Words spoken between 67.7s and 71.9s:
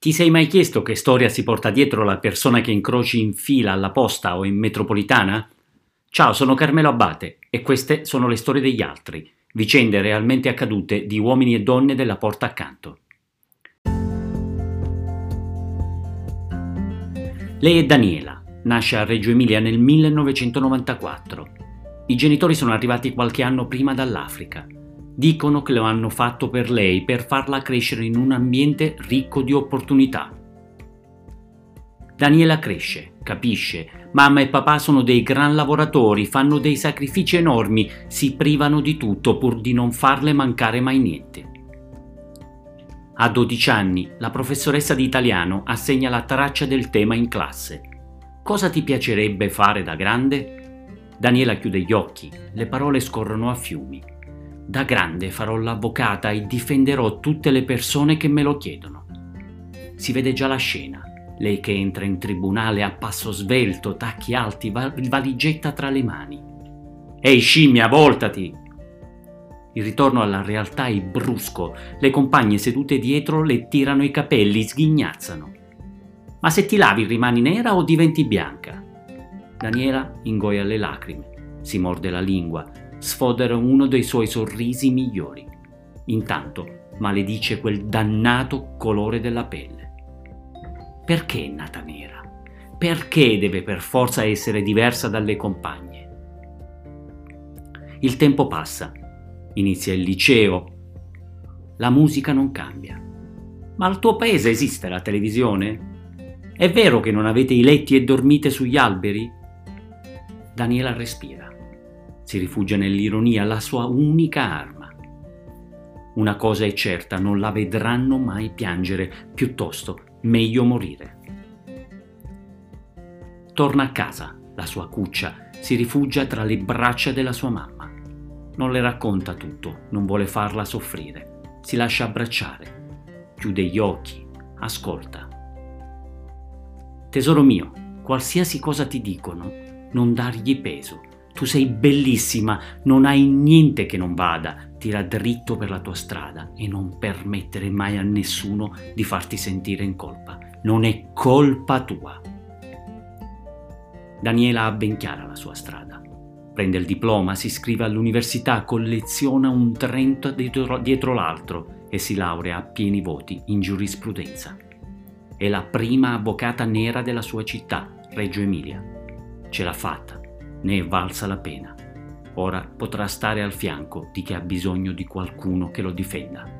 voltati! Il ritorno alla realtà è brusco,